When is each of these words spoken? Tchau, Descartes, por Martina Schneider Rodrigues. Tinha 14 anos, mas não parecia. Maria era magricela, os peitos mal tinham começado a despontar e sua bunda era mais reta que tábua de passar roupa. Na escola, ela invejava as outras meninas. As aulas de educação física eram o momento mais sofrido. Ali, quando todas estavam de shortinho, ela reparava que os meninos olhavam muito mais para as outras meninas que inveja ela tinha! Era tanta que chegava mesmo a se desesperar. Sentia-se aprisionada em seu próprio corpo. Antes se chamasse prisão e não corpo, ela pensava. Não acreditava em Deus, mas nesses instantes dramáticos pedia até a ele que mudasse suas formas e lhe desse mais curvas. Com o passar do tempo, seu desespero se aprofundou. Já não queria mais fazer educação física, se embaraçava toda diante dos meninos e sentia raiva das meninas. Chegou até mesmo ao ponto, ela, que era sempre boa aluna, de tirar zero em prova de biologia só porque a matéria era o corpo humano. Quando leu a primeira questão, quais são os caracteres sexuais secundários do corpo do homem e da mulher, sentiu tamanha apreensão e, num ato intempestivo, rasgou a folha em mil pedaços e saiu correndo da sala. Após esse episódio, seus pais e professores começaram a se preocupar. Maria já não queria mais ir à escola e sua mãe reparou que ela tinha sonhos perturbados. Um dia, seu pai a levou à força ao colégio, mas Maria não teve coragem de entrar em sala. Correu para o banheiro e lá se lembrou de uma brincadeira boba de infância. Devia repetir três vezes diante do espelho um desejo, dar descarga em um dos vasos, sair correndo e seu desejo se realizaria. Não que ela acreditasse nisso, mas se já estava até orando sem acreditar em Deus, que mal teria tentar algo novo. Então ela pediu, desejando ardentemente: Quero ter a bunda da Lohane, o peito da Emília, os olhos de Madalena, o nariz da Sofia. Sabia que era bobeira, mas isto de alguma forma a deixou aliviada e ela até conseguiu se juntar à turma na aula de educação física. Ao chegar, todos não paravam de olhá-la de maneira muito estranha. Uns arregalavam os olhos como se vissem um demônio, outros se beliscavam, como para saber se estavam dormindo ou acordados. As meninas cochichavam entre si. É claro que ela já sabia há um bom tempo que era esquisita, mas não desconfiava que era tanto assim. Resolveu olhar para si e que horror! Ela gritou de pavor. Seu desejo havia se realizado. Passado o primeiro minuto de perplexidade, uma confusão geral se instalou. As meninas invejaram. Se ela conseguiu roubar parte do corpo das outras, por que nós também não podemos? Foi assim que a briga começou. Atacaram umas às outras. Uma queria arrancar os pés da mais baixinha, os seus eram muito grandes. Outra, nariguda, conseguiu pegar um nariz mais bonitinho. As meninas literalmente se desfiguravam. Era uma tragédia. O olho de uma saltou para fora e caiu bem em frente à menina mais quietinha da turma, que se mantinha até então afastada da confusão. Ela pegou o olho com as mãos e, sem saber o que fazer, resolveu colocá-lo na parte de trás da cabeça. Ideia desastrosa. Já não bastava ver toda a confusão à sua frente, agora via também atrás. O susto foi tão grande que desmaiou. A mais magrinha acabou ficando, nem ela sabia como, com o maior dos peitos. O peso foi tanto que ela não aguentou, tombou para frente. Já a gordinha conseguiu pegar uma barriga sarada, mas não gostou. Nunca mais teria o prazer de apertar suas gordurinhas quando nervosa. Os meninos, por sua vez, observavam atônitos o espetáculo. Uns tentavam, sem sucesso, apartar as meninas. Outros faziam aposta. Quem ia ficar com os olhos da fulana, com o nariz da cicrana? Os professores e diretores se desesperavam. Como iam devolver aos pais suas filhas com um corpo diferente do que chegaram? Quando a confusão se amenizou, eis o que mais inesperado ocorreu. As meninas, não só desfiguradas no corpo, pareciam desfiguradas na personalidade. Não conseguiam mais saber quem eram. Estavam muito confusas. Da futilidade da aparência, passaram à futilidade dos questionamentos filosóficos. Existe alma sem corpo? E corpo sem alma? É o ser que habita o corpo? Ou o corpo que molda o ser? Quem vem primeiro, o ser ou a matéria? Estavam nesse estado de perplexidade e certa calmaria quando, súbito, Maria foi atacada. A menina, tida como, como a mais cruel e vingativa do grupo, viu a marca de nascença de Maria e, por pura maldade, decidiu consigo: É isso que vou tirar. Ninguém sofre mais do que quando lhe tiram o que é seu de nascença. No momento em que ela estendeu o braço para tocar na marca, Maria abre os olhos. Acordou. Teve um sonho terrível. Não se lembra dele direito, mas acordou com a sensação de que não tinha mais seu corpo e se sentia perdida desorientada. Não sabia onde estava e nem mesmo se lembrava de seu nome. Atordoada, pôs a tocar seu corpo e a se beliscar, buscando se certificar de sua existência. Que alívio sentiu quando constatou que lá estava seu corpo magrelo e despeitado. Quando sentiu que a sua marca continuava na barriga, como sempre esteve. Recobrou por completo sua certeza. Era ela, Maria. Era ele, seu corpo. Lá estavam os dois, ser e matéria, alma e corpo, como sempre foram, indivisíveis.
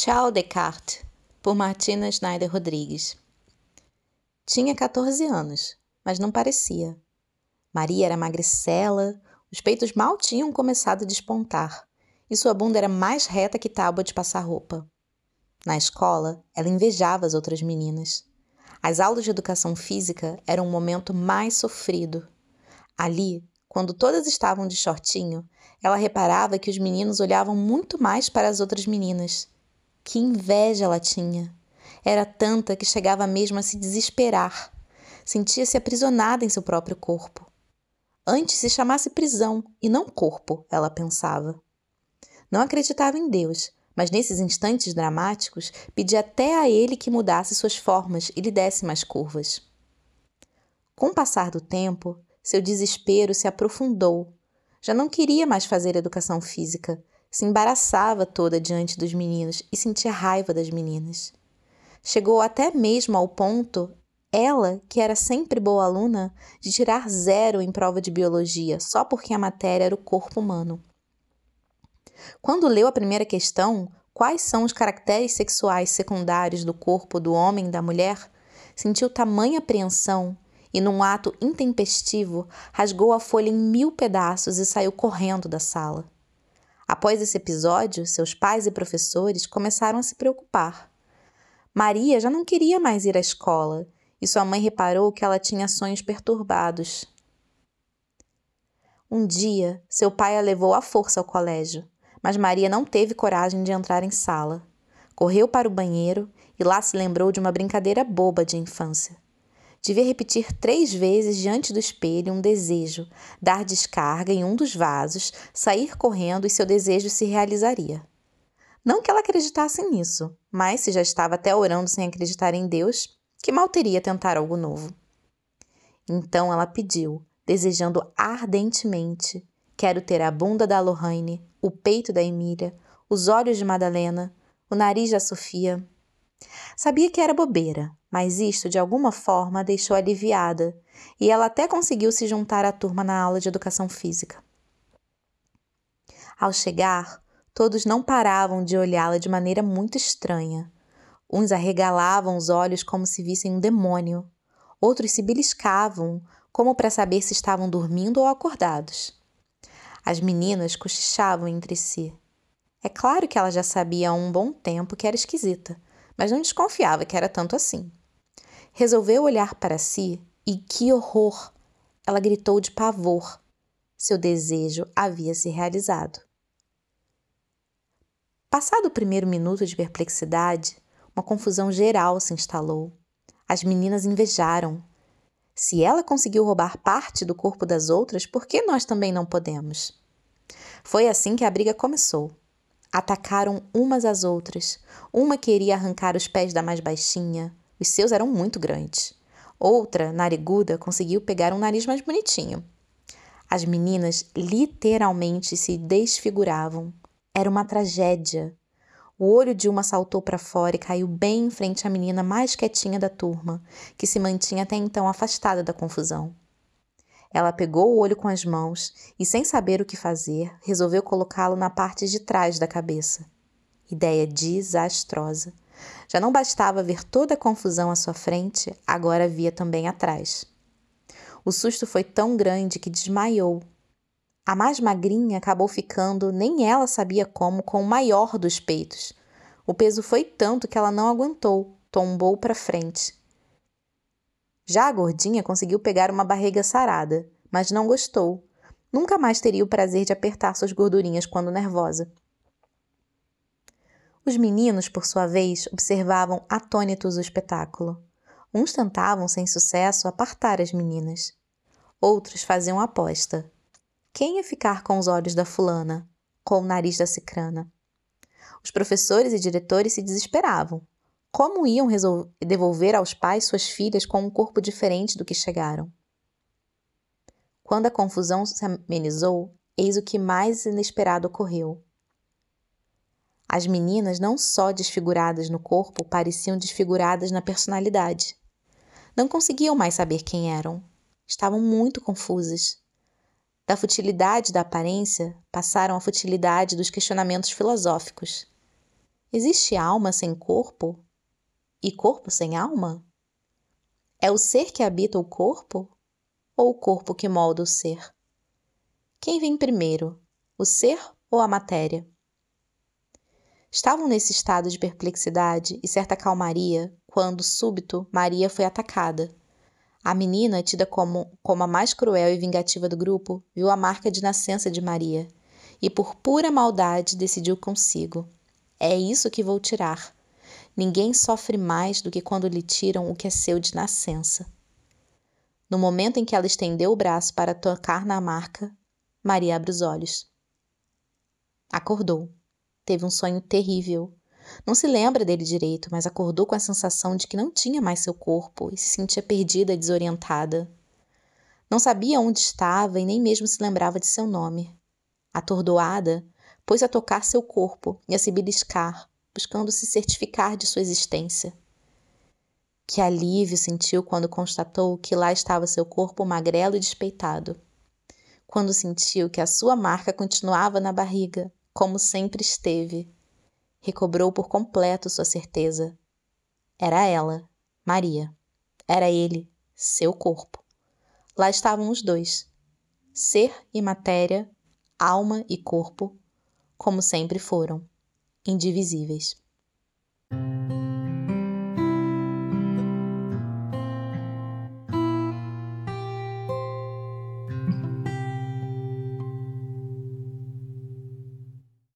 Tchau, 0.00 0.30
Descartes, 0.30 1.04
por 1.42 1.56
Martina 1.56 2.08
Schneider 2.12 2.48
Rodrigues. 2.48 3.16
Tinha 4.46 4.72
14 4.72 5.24
anos, 5.24 5.76
mas 6.04 6.20
não 6.20 6.30
parecia. 6.30 6.96
Maria 7.74 8.06
era 8.06 8.16
magricela, 8.16 9.20
os 9.50 9.60
peitos 9.60 9.94
mal 9.94 10.16
tinham 10.16 10.52
começado 10.52 11.02
a 11.02 11.04
despontar 11.04 11.84
e 12.30 12.36
sua 12.36 12.54
bunda 12.54 12.78
era 12.78 12.88
mais 12.88 13.26
reta 13.26 13.58
que 13.58 13.68
tábua 13.68 14.04
de 14.04 14.14
passar 14.14 14.38
roupa. 14.38 14.88
Na 15.66 15.76
escola, 15.76 16.44
ela 16.54 16.68
invejava 16.68 17.26
as 17.26 17.34
outras 17.34 17.60
meninas. 17.60 18.24
As 18.80 19.00
aulas 19.00 19.24
de 19.24 19.30
educação 19.30 19.74
física 19.74 20.40
eram 20.46 20.68
o 20.68 20.70
momento 20.70 21.12
mais 21.12 21.56
sofrido. 21.56 22.24
Ali, 22.96 23.42
quando 23.68 23.92
todas 23.92 24.28
estavam 24.28 24.68
de 24.68 24.76
shortinho, 24.76 25.44
ela 25.82 25.96
reparava 25.96 26.56
que 26.56 26.70
os 26.70 26.78
meninos 26.78 27.18
olhavam 27.18 27.56
muito 27.56 28.00
mais 28.00 28.28
para 28.28 28.46
as 28.46 28.60
outras 28.60 28.86
meninas 28.86 29.48
que 30.08 30.18
inveja 30.18 30.86
ela 30.86 30.98
tinha! 30.98 31.54
Era 32.02 32.24
tanta 32.24 32.74
que 32.74 32.86
chegava 32.86 33.26
mesmo 33.26 33.58
a 33.58 33.62
se 33.62 33.76
desesperar. 33.76 34.72
Sentia-se 35.22 35.76
aprisionada 35.76 36.46
em 36.46 36.48
seu 36.48 36.62
próprio 36.62 36.96
corpo. 36.96 37.46
Antes 38.26 38.56
se 38.56 38.70
chamasse 38.70 39.10
prisão 39.10 39.62
e 39.82 39.88
não 39.90 40.06
corpo, 40.06 40.64
ela 40.70 40.88
pensava. 40.88 41.60
Não 42.50 42.62
acreditava 42.62 43.18
em 43.18 43.28
Deus, 43.28 43.70
mas 43.94 44.10
nesses 44.10 44.38
instantes 44.40 44.94
dramáticos 44.94 45.70
pedia 45.94 46.20
até 46.20 46.58
a 46.58 46.70
ele 46.70 46.96
que 46.96 47.10
mudasse 47.10 47.54
suas 47.54 47.76
formas 47.76 48.32
e 48.34 48.40
lhe 48.40 48.50
desse 48.50 48.86
mais 48.86 49.04
curvas. 49.04 49.60
Com 50.96 51.08
o 51.08 51.14
passar 51.14 51.50
do 51.50 51.60
tempo, 51.60 52.18
seu 52.42 52.62
desespero 52.62 53.34
se 53.34 53.46
aprofundou. 53.46 54.32
Já 54.80 54.94
não 54.94 55.06
queria 55.06 55.46
mais 55.46 55.66
fazer 55.66 55.96
educação 55.96 56.40
física, 56.40 56.98
se 57.30 57.44
embaraçava 57.44 58.24
toda 58.24 58.60
diante 58.60 58.98
dos 58.98 59.12
meninos 59.12 59.62
e 59.70 59.76
sentia 59.76 60.10
raiva 60.10 60.54
das 60.54 60.70
meninas. 60.70 61.32
Chegou 62.02 62.40
até 62.40 62.70
mesmo 62.70 63.16
ao 63.16 63.28
ponto, 63.28 63.90
ela, 64.32 64.80
que 64.88 65.00
era 65.00 65.14
sempre 65.14 65.58
boa 65.58 65.84
aluna, 65.84 66.34
de 66.60 66.70
tirar 66.70 67.08
zero 67.08 67.60
em 67.60 67.72
prova 67.72 68.00
de 68.00 68.10
biologia 68.10 68.80
só 68.80 69.04
porque 69.04 69.32
a 69.34 69.38
matéria 69.38 69.84
era 69.84 69.94
o 69.94 69.98
corpo 69.98 70.40
humano. 70.40 70.82
Quando 72.40 72.68
leu 72.68 72.86
a 72.86 72.92
primeira 72.92 73.24
questão, 73.24 73.90
quais 74.12 74.42
são 74.42 74.64
os 74.64 74.72
caracteres 74.72 75.32
sexuais 75.32 75.90
secundários 75.90 76.64
do 76.64 76.74
corpo 76.74 77.20
do 77.20 77.32
homem 77.32 77.68
e 77.68 77.70
da 77.70 77.80
mulher, 77.80 78.30
sentiu 78.74 79.08
tamanha 79.08 79.58
apreensão 79.58 80.36
e, 80.72 80.80
num 80.80 81.02
ato 81.02 81.34
intempestivo, 81.40 82.48
rasgou 82.72 83.12
a 83.12 83.20
folha 83.20 83.48
em 83.48 83.54
mil 83.54 83.92
pedaços 83.92 84.58
e 84.58 84.66
saiu 84.66 84.92
correndo 84.92 85.48
da 85.48 85.58
sala. 85.58 86.04
Após 86.88 87.20
esse 87.20 87.36
episódio, 87.36 88.06
seus 88.06 88.32
pais 88.32 88.66
e 88.66 88.70
professores 88.70 89.46
começaram 89.46 89.98
a 89.98 90.02
se 90.02 90.14
preocupar. 90.14 90.90
Maria 91.74 92.18
já 92.18 92.30
não 92.30 92.46
queria 92.46 92.80
mais 92.80 93.04
ir 93.04 93.14
à 93.14 93.20
escola 93.20 93.86
e 94.20 94.26
sua 94.26 94.42
mãe 94.42 94.58
reparou 94.58 95.12
que 95.12 95.22
ela 95.22 95.38
tinha 95.38 95.68
sonhos 95.68 96.00
perturbados. 96.00 97.04
Um 99.10 99.26
dia, 99.26 99.82
seu 99.86 100.10
pai 100.10 100.38
a 100.38 100.40
levou 100.40 100.72
à 100.72 100.80
força 100.80 101.20
ao 101.20 101.24
colégio, 101.24 101.86
mas 102.22 102.38
Maria 102.38 102.70
não 102.70 102.86
teve 102.86 103.14
coragem 103.14 103.62
de 103.62 103.70
entrar 103.70 104.02
em 104.02 104.10
sala. 104.10 104.66
Correu 105.14 105.46
para 105.46 105.68
o 105.68 105.70
banheiro 105.70 106.30
e 106.58 106.64
lá 106.64 106.80
se 106.80 106.96
lembrou 106.96 107.30
de 107.30 107.38
uma 107.38 107.52
brincadeira 107.52 108.02
boba 108.02 108.44
de 108.44 108.56
infância. 108.56 109.14
Devia 109.82 110.04
repetir 110.04 110.52
três 110.52 110.92
vezes 110.92 111.36
diante 111.36 111.72
do 111.72 111.78
espelho 111.78 112.32
um 112.32 112.40
desejo, 112.40 113.08
dar 113.40 113.64
descarga 113.64 114.32
em 114.32 114.44
um 114.44 114.56
dos 114.56 114.74
vasos, 114.74 115.32
sair 115.52 115.96
correndo 115.96 116.46
e 116.46 116.50
seu 116.50 116.66
desejo 116.66 117.08
se 117.08 117.24
realizaria. 117.24 118.02
Não 118.84 119.02
que 119.02 119.10
ela 119.10 119.20
acreditasse 119.20 119.82
nisso, 119.88 120.36
mas 120.50 120.80
se 120.80 120.92
já 120.92 121.00
estava 121.00 121.34
até 121.34 121.54
orando 121.54 121.88
sem 121.88 122.06
acreditar 122.06 122.54
em 122.54 122.66
Deus, 122.66 123.18
que 123.42 123.52
mal 123.52 123.68
teria 123.68 124.00
tentar 124.00 124.36
algo 124.36 124.56
novo. 124.56 124.92
Então 126.08 126.52
ela 126.52 126.66
pediu, 126.66 127.22
desejando 127.46 128.02
ardentemente: 128.16 129.46
Quero 129.76 130.00
ter 130.00 130.20
a 130.22 130.30
bunda 130.30 130.66
da 130.66 130.80
Lohane, 130.80 131.40
o 131.60 131.70
peito 131.70 132.12
da 132.12 132.22
Emília, 132.22 132.74
os 133.08 133.28
olhos 133.28 133.56
de 133.56 133.64
Madalena, 133.64 134.34
o 134.70 134.74
nariz 134.74 135.10
da 135.10 135.20
Sofia. 135.20 135.86
Sabia 136.76 137.10
que 137.10 137.20
era 137.20 137.34
bobeira, 137.34 137.90
mas 138.10 138.38
isto 138.38 138.68
de 138.68 138.78
alguma 138.78 139.10
forma 139.10 139.60
a 139.60 139.64
deixou 139.64 139.96
aliviada 139.96 140.76
e 141.20 141.30
ela 141.30 141.46
até 141.46 141.66
conseguiu 141.66 142.12
se 142.12 142.26
juntar 142.26 142.64
à 142.64 142.72
turma 142.72 143.02
na 143.02 143.20
aula 143.20 143.40
de 143.40 143.48
educação 143.48 143.88
física. 143.88 144.42
Ao 146.38 146.52
chegar, 146.52 147.20
todos 147.52 147.84
não 147.84 148.02
paravam 148.02 148.64
de 148.64 148.76
olhá-la 148.76 149.18
de 149.18 149.28
maneira 149.28 149.62
muito 149.62 149.96
estranha. 149.96 150.70
Uns 151.30 151.50
arregalavam 151.50 152.36
os 152.36 152.48
olhos 152.48 152.82
como 152.82 153.04
se 153.04 153.22
vissem 153.22 153.52
um 153.52 153.60
demônio, 153.60 154.24
outros 154.80 155.10
se 155.10 155.20
beliscavam, 155.20 156.22
como 156.52 156.74
para 156.74 156.90
saber 156.90 157.22
se 157.22 157.32
estavam 157.32 157.68
dormindo 157.68 158.20
ou 158.20 158.26
acordados. 158.26 159.12
As 160.04 160.20
meninas 160.20 160.76
cochichavam 160.76 161.48
entre 161.48 161.74
si. 161.76 162.14
É 162.82 162.88
claro 162.88 163.26
que 163.26 163.36
ela 163.36 163.50
já 163.50 163.62
sabia 163.62 164.10
há 164.10 164.12
um 164.12 164.30
bom 164.30 164.52
tempo 164.52 164.96
que 164.96 165.06
era 165.06 165.16
esquisita, 165.16 165.78
mas 166.18 166.32
não 166.32 166.42
desconfiava 166.42 167.04
que 167.04 167.16
era 167.16 167.28
tanto 167.28 167.54
assim. 167.54 167.90
Resolveu 168.72 169.22
olhar 169.22 169.54
para 169.54 169.78
si 169.78 170.20
e 170.44 170.56
que 170.58 170.92
horror! 170.92 171.52
Ela 172.04 172.18
gritou 172.18 172.60
de 172.60 172.72
pavor. 172.72 173.40
Seu 173.96 174.18
desejo 174.18 174.84
havia 174.96 175.34
se 175.34 175.48
realizado. 175.48 176.20
Passado 178.50 178.86
o 178.86 178.90
primeiro 178.90 179.26
minuto 179.26 179.64
de 179.66 179.76
perplexidade, 179.76 180.78
uma 181.14 181.22
confusão 181.22 181.70
geral 181.70 182.18
se 182.18 182.32
instalou. 182.32 182.92
As 183.46 183.62
meninas 183.62 184.04
invejaram. 184.04 184.82
Se 185.54 185.82
ela 185.82 186.02
conseguiu 186.02 186.44
roubar 186.44 186.78
parte 186.78 187.24
do 187.24 187.34
corpo 187.34 187.66
das 187.66 187.90
outras, 187.90 188.24
por 188.24 188.46
que 188.46 188.62
nós 188.62 188.84
também 188.84 189.12
não 189.12 189.26
podemos? 189.26 189.92
Foi 190.82 191.08
assim 191.08 191.36
que 191.36 191.44
a 191.44 191.50
briga 191.50 191.74
começou. 191.74 192.30
Atacaram 192.92 193.62
umas 193.74 194.04
às 194.04 194.24
outras. 194.24 194.78
Uma 195.12 195.36
queria 195.36 195.74
arrancar 195.74 196.16
os 196.16 196.26
pés 196.26 196.52
da 196.52 196.62
mais 196.62 196.80
baixinha, 196.80 197.54
os 197.80 197.88
seus 197.88 198.12
eram 198.12 198.26
muito 198.26 198.58
grandes. 198.58 199.14
Outra, 199.58 200.12
nariguda, 200.12 200.78
conseguiu 200.78 201.20
pegar 201.20 201.52
um 201.52 201.58
nariz 201.58 201.86
mais 201.86 202.00
bonitinho. 202.00 202.64
As 203.48 203.64
meninas 203.64 204.26
literalmente 204.36 205.56
se 205.56 205.76
desfiguravam. 205.76 206.92
Era 207.34 207.48
uma 207.48 207.64
tragédia. 207.64 208.54
O 209.18 209.32
olho 209.32 209.54
de 209.54 209.68
uma 209.68 209.82
saltou 209.82 210.22
para 210.22 210.38
fora 210.38 210.76
e 210.76 210.78
caiu 210.78 211.06
bem 211.08 211.46
em 211.46 211.50
frente 211.50 211.86
à 211.86 211.90
menina 211.90 212.22
mais 212.22 212.54
quietinha 212.54 212.98
da 212.98 213.08
turma, 213.08 213.62
que 213.96 214.06
se 214.06 214.18
mantinha 214.18 214.62
até 214.62 214.76
então 214.76 215.08
afastada 215.08 215.62
da 215.62 215.72
confusão. 215.72 216.34
Ela 217.30 217.52
pegou 217.52 217.94
o 217.94 217.98
olho 217.98 218.16
com 218.16 218.28
as 218.28 218.44
mãos 218.44 218.94
e, 219.18 219.26
sem 219.26 219.44
saber 219.44 219.80
o 219.80 219.84
que 219.84 219.96
fazer, 219.96 220.50
resolveu 220.62 221.02
colocá-lo 221.02 221.56
na 221.56 221.68
parte 221.68 222.06
de 222.08 222.20
trás 222.20 222.58
da 222.58 222.66
cabeça. 222.66 223.26
Ideia 223.90 224.26
desastrosa. 224.26 225.52
Já 226.08 226.18
não 226.18 226.32
bastava 226.32 226.82
ver 226.82 227.04
toda 227.04 227.34
a 227.34 227.36
confusão 227.36 227.90
à 227.90 227.96
sua 227.96 228.14
frente, 228.14 228.74
agora 228.86 229.28
via 229.28 229.52
também 229.52 229.86
atrás. 229.86 230.46
O 231.44 231.52
susto 231.52 231.86
foi 231.86 232.02
tão 232.02 232.36
grande 232.36 232.78
que 232.78 232.90
desmaiou. 232.90 233.62
A 234.46 234.56
mais 234.56 234.80
magrinha 234.80 235.38
acabou 235.38 235.68
ficando, 235.68 236.32
nem 236.32 236.66
ela 236.66 236.86
sabia 236.86 237.26
como, 237.26 237.62
com 237.62 237.82
o 237.82 237.86
maior 237.86 238.38
dos 238.38 238.58
peitos. 238.58 239.12
O 239.66 239.74
peso 239.74 240.02
foi 240.02 240.24
tanto 240.24 240.66
que 240.66 240.78
ela 240.78 240.90
não 240.90 241.06
aguentou, 241.08 241.76
tombou 241.90 242.36
para 242.36 242.54
frente. 242.54 243.17
Já 244.70 244.86
a 244.86 244.92
gordinha 244.92 245.42
conseguiu 245.42 245.78
pegar 245.78 246.10
uma 246.10 246.24
barriga 246.24 246.62
sarada, 246.62 247.26
mas 247.50 247.70
não 247.70 247.86
gostou. 247.86 248.46
Nunca 248.92 249.16
mais 249.16 249.40
teria 249.40 249.64
o 249.64 249.66
prazer 249.66 250.04
de 250.04 250.12
apertar 250.12 250.54
suas 250.54 250.72
gordurinhas 250.72 251.24
quando 251.24 251.50
nervosa. 251.50 252.12
Os 254.26 254.36
meninos, 254.36 254.86
por 254.86 255.06
sua 255.06 255.26
vez, 255.26 255.66
observavam 255.72 256.44
atônitos 256.50 257.16
o 257.16 257.20
espetáculo. 257.20 257.98
Uns 258.52 258.74
tentavam, 258.74 259.26
sem 259.26 259.46
sucesso, 259.46 260.06
apartar 260.06 260.60
as 260.60 260.70
meninas. 260.70 261.32
Outros 261.98 262.42
faziam 262.42 262.78
aposta. 262.78 263.50
Quem 264.12 264.36
ia 264.36 264.44
ficar 264.44 264.82
com 264.82 264.98
os 264.98 265.08
olhos 265.08 265.34
da 265.34 265.46
fulana, 265.46 266.06
com 266.44 266.60
o 266.60 266.64
nariz 266.64 266.98
da 266.98 267.06
cicrana? 267.06 267.72
Os 268.62 268.70
professores 268.70 269.32
e 269.32 269.38
diretores 269.38 269.94
se 269.94 270.02
desesperavam. 270.02 270.86
Como 271.30 271.66
iam 271.66 271.88
devolver 272.40 272.94
aos 272.94 273.12
pais 273.12 273.44
suas 273.44 273.68
filhas 273.68 274.06
com 274.06 274.22
um 274.22 274.30
corpo 274.30 274.60
diferente 274.60 275.16
do 275.16 275.24
que 275.24 275.34
chegaram? 275.34 275.92
Quando 277.62 277.86
a 277.86 277.90
confusão 277.90 278.46
se 278.46 278.64
amenizou, 278.64 279.54
eis 279.76 279.96
o 279.96 280.02
que 280.02 280.18
mais 280.18 280.64
inesperado 280.64 281.28
ocorreu. 281.28 281.84
As 283.46 283.66
meninas, 283.66 284.18
não 284.18 284.36
só 284.36 284.72
desfiguradas 284.72 285.48
no 285.48 285.58
corpo, 285.58 286.04
pareciam 286.04 286.58
desfiguradas 286.58 287.30
na 287.30 287.42
personalidade. 287.42 288.36
Não 289.16 289.28
conseguiam 289.28 289.74
mais 289.76 289.94
saber 289.94 290.22
quem 290.22 290.54
eram. 290.54 290.82
Estavam 291.26 291.60
muito 291.60 292.00
confusas. 292.00 292.78
Da 293.66 293.76
futilidade 293.76 294.52
da 294.52 294.62
aparência, 294.62 295.36
passaram 295.52 295.94
à 295.94 296.00
futilidade 296.00 296.74
dos 296.74 296.88
questionamentos 296.88 297.50
filosóficos. 297.50 298.46
Existe 299.30 299.76
alma 299.76 300.10
sem 300.10 300.34
corpo? 300.34 300.98
E 301.80 301.92
corpo 301.92 302.28
sem 302.28 302.56
alma? 302.56 303.04
É 304.20 304.32
o 304.32 304.36
ser 304.36 304.72
que 304.72 304.82
habita 304.82 305.16
o 305.16 305.24
corpo? 305.24 305.88
Ou 306.56 306.70
o 306.70 306.74
corpo 306.74 307.14
que 307.14 307.28
molda 307.28 307.62
o 307.62 307.66
ser? 307.66 308.12
Quem 309.20 309.38
vem 309.38 309.56
primeiro, 309.56 310.20
o 310.58 310.64
ser 310.64 310.98
ou 311.30 311.38
a 311.38 311.46
matéria? 311.46 312.04
Estavam 313.70 314.08
nesse 314.08 314.32
estado 314.32 314.68
de 314.68 314.76
perplexidade 314.76 315.78
e 315.80 315.86
certa 315.86 316.16
calmaria 316.16 316.92
quando, 317.06 317.44
súbito, 317.44 318.08
Maria 318.10 318.50
foi 318.50 318.64
atacada. 318.64 319.32
A 320.02 320.16
menina, 320.16 320.64
tida 320.64 320.84
como, 320.84 321.30
como 321.44 321.62
a 321.62 321.68
mais 321.68 321.94
cruel 321.94 322.34
e 322.34 322.38
vingativa 322.38 322.88
do 322.88 322.96
grupo, 322.96 323.40
viu 323.54 323.70
a 323.70 323.76
marca 323.76 324.10
de 324.10 324.20
nascença 324.20 324.68
de 324.68 324.80
Maria 324.80 325.28
e, 325.80 325.88
por 325.88 326.16
pura 326.16 326.50
maldade, 326.50 327.16
decidiu 327.16 327.56
consigo: 327.56 328.28
É 328.80 328.96
isso 328.96 329.30
que 329.30 329.44
vou 329.44 329.60
tirar. 329.60 330.17
Ninguém 330.78 331.12
sofre 331.12 331.58
mais 331.58 332.00
do 332.00 332.08
que 332.08 332.20
quando 332.20 332.46
lhe 332.46 332.62
tiram 332.62 333.10
o 333.10 333.16
que 333.16 333.26
é 333.26 333.30
seu 333.30 333.58
de 333.58 333.74
nascença. 333.74 334.46
No 335.68 335.76
momento 335.76 336.18
em 336.18 336.24
que 336.24 336.36
ela 336.36 336.46
estendeu 336.46 336.92
o 336.92 336.96
braço 336.96 337.34
para 337.34 337.52
tocar 337.52 338.06
na 338.06 338.20
marca, 338.20 338.70
Maria 339.20 339.56
abre 339.56 339.72
os 339.72 339.82
olhos. 339.82 340.30
Acordou. 341.68 342.32
Teve 342.84 343.04
um 343.04 343.10
sonho 343.10 343.40
terrível. 343.40 344.14
Não 344.64 344.72
se 344.72 344.86
lembra 344.86 345.24
dele 345.24 345.42
direito, 345.42 345.88
mas 345.90 346.06
acordou 346.06 346.46
com 346.46 346.54
a 346.54 346.60
sensação 346.60 347.16
de 347.16 347.26
que 347.26 347.36
não 347.36 347.50
tinha 347.50 347.82
mais 347.82 347.98
seu 347.98 348.14
corpo 348.14 348.70
e 348.72 348.76
se 348.76 348.90
sentia 348.90 349.20
perdida 349.20 349.76
desorientada. 349.76 350.70
Não 351.68 351.80
sabia 351.80 352.20
onde 352.20 352.38
estava 352.38 353.00
e 353.00 353.04
nem 353.04 353.20
mesmo 353.20 353.48
se 353.48 353.60
lembrava 353.60 353.98
de 353.98 354.06
seu 354.06 354.28
nome. 354.28 354.72
Atordoada, 355.34 356.24
pôs 356.64 356.84
a 356.84 356.88
tocar 356.88 357.24
seu 357.24 357.42
corpo 357.42 358.00
e 358.08 358.14
a 358.14 358.18
se 358.18 358.30
beliscar, 358.30 359.07
buscando 359.38 359.70
se 359.70 359.86
certificar 359.86 360.56
de 360.56 360.66
sua 360.66 360.82
existência. 360.82 361.56
Que 362.84 363.00
alívio 363.00 363.56
sentiu 363.56 364.02
quando 364.02 364.28
constatou 364.28 364.98
que 364.98 365.14
lá 365.14 365.30
estava 365.30 365.64
seu 365.64 365.86
corpo 365.86 366.24
magrelo 366.24 366.74
e 366.74 366.80
despeitado. 366.80 367.54
Quando 368.48 368.74
sentiu 368.74 369.30
que 369.30 369.40
a 369.40 369.46
sua 369.46 369.76
marca 369.76 370.12
continuava 370.12 370.80
na 370.80 370.92
barriga, 370.92 371.52
como 371.72 372.00
sempre 372.00 372.42
esteve. 372.42 373.08
Recobrou 373.80 374.32
por 374.32 374.48
completo 374.48 375.08
sua 375.08 375.24
certeza. 375.24 375.96
Era 376.76 377.06
ela, 377.06 377.48
Maria. 377.86 378.34
Era 378.88 379.08
ele, 379.08 379.48
seu 379.72 380.12
corpo. 380.12 380.58
Lá 381.36 381.48
estavam 381.48 381.88
os 381.90 382.02
dois, 382.02 382.48
ser 383.14 383.54
e 383.72 383.80
matéria, 383.80 384.50
alma 384.98 385.44
e 385.48 385.56
corpo, 385.56 386.18
como 386.76 387.00
sempre 387.00 387.38
foram, 387.38 387.87
indivisíveis. 388.48 389.36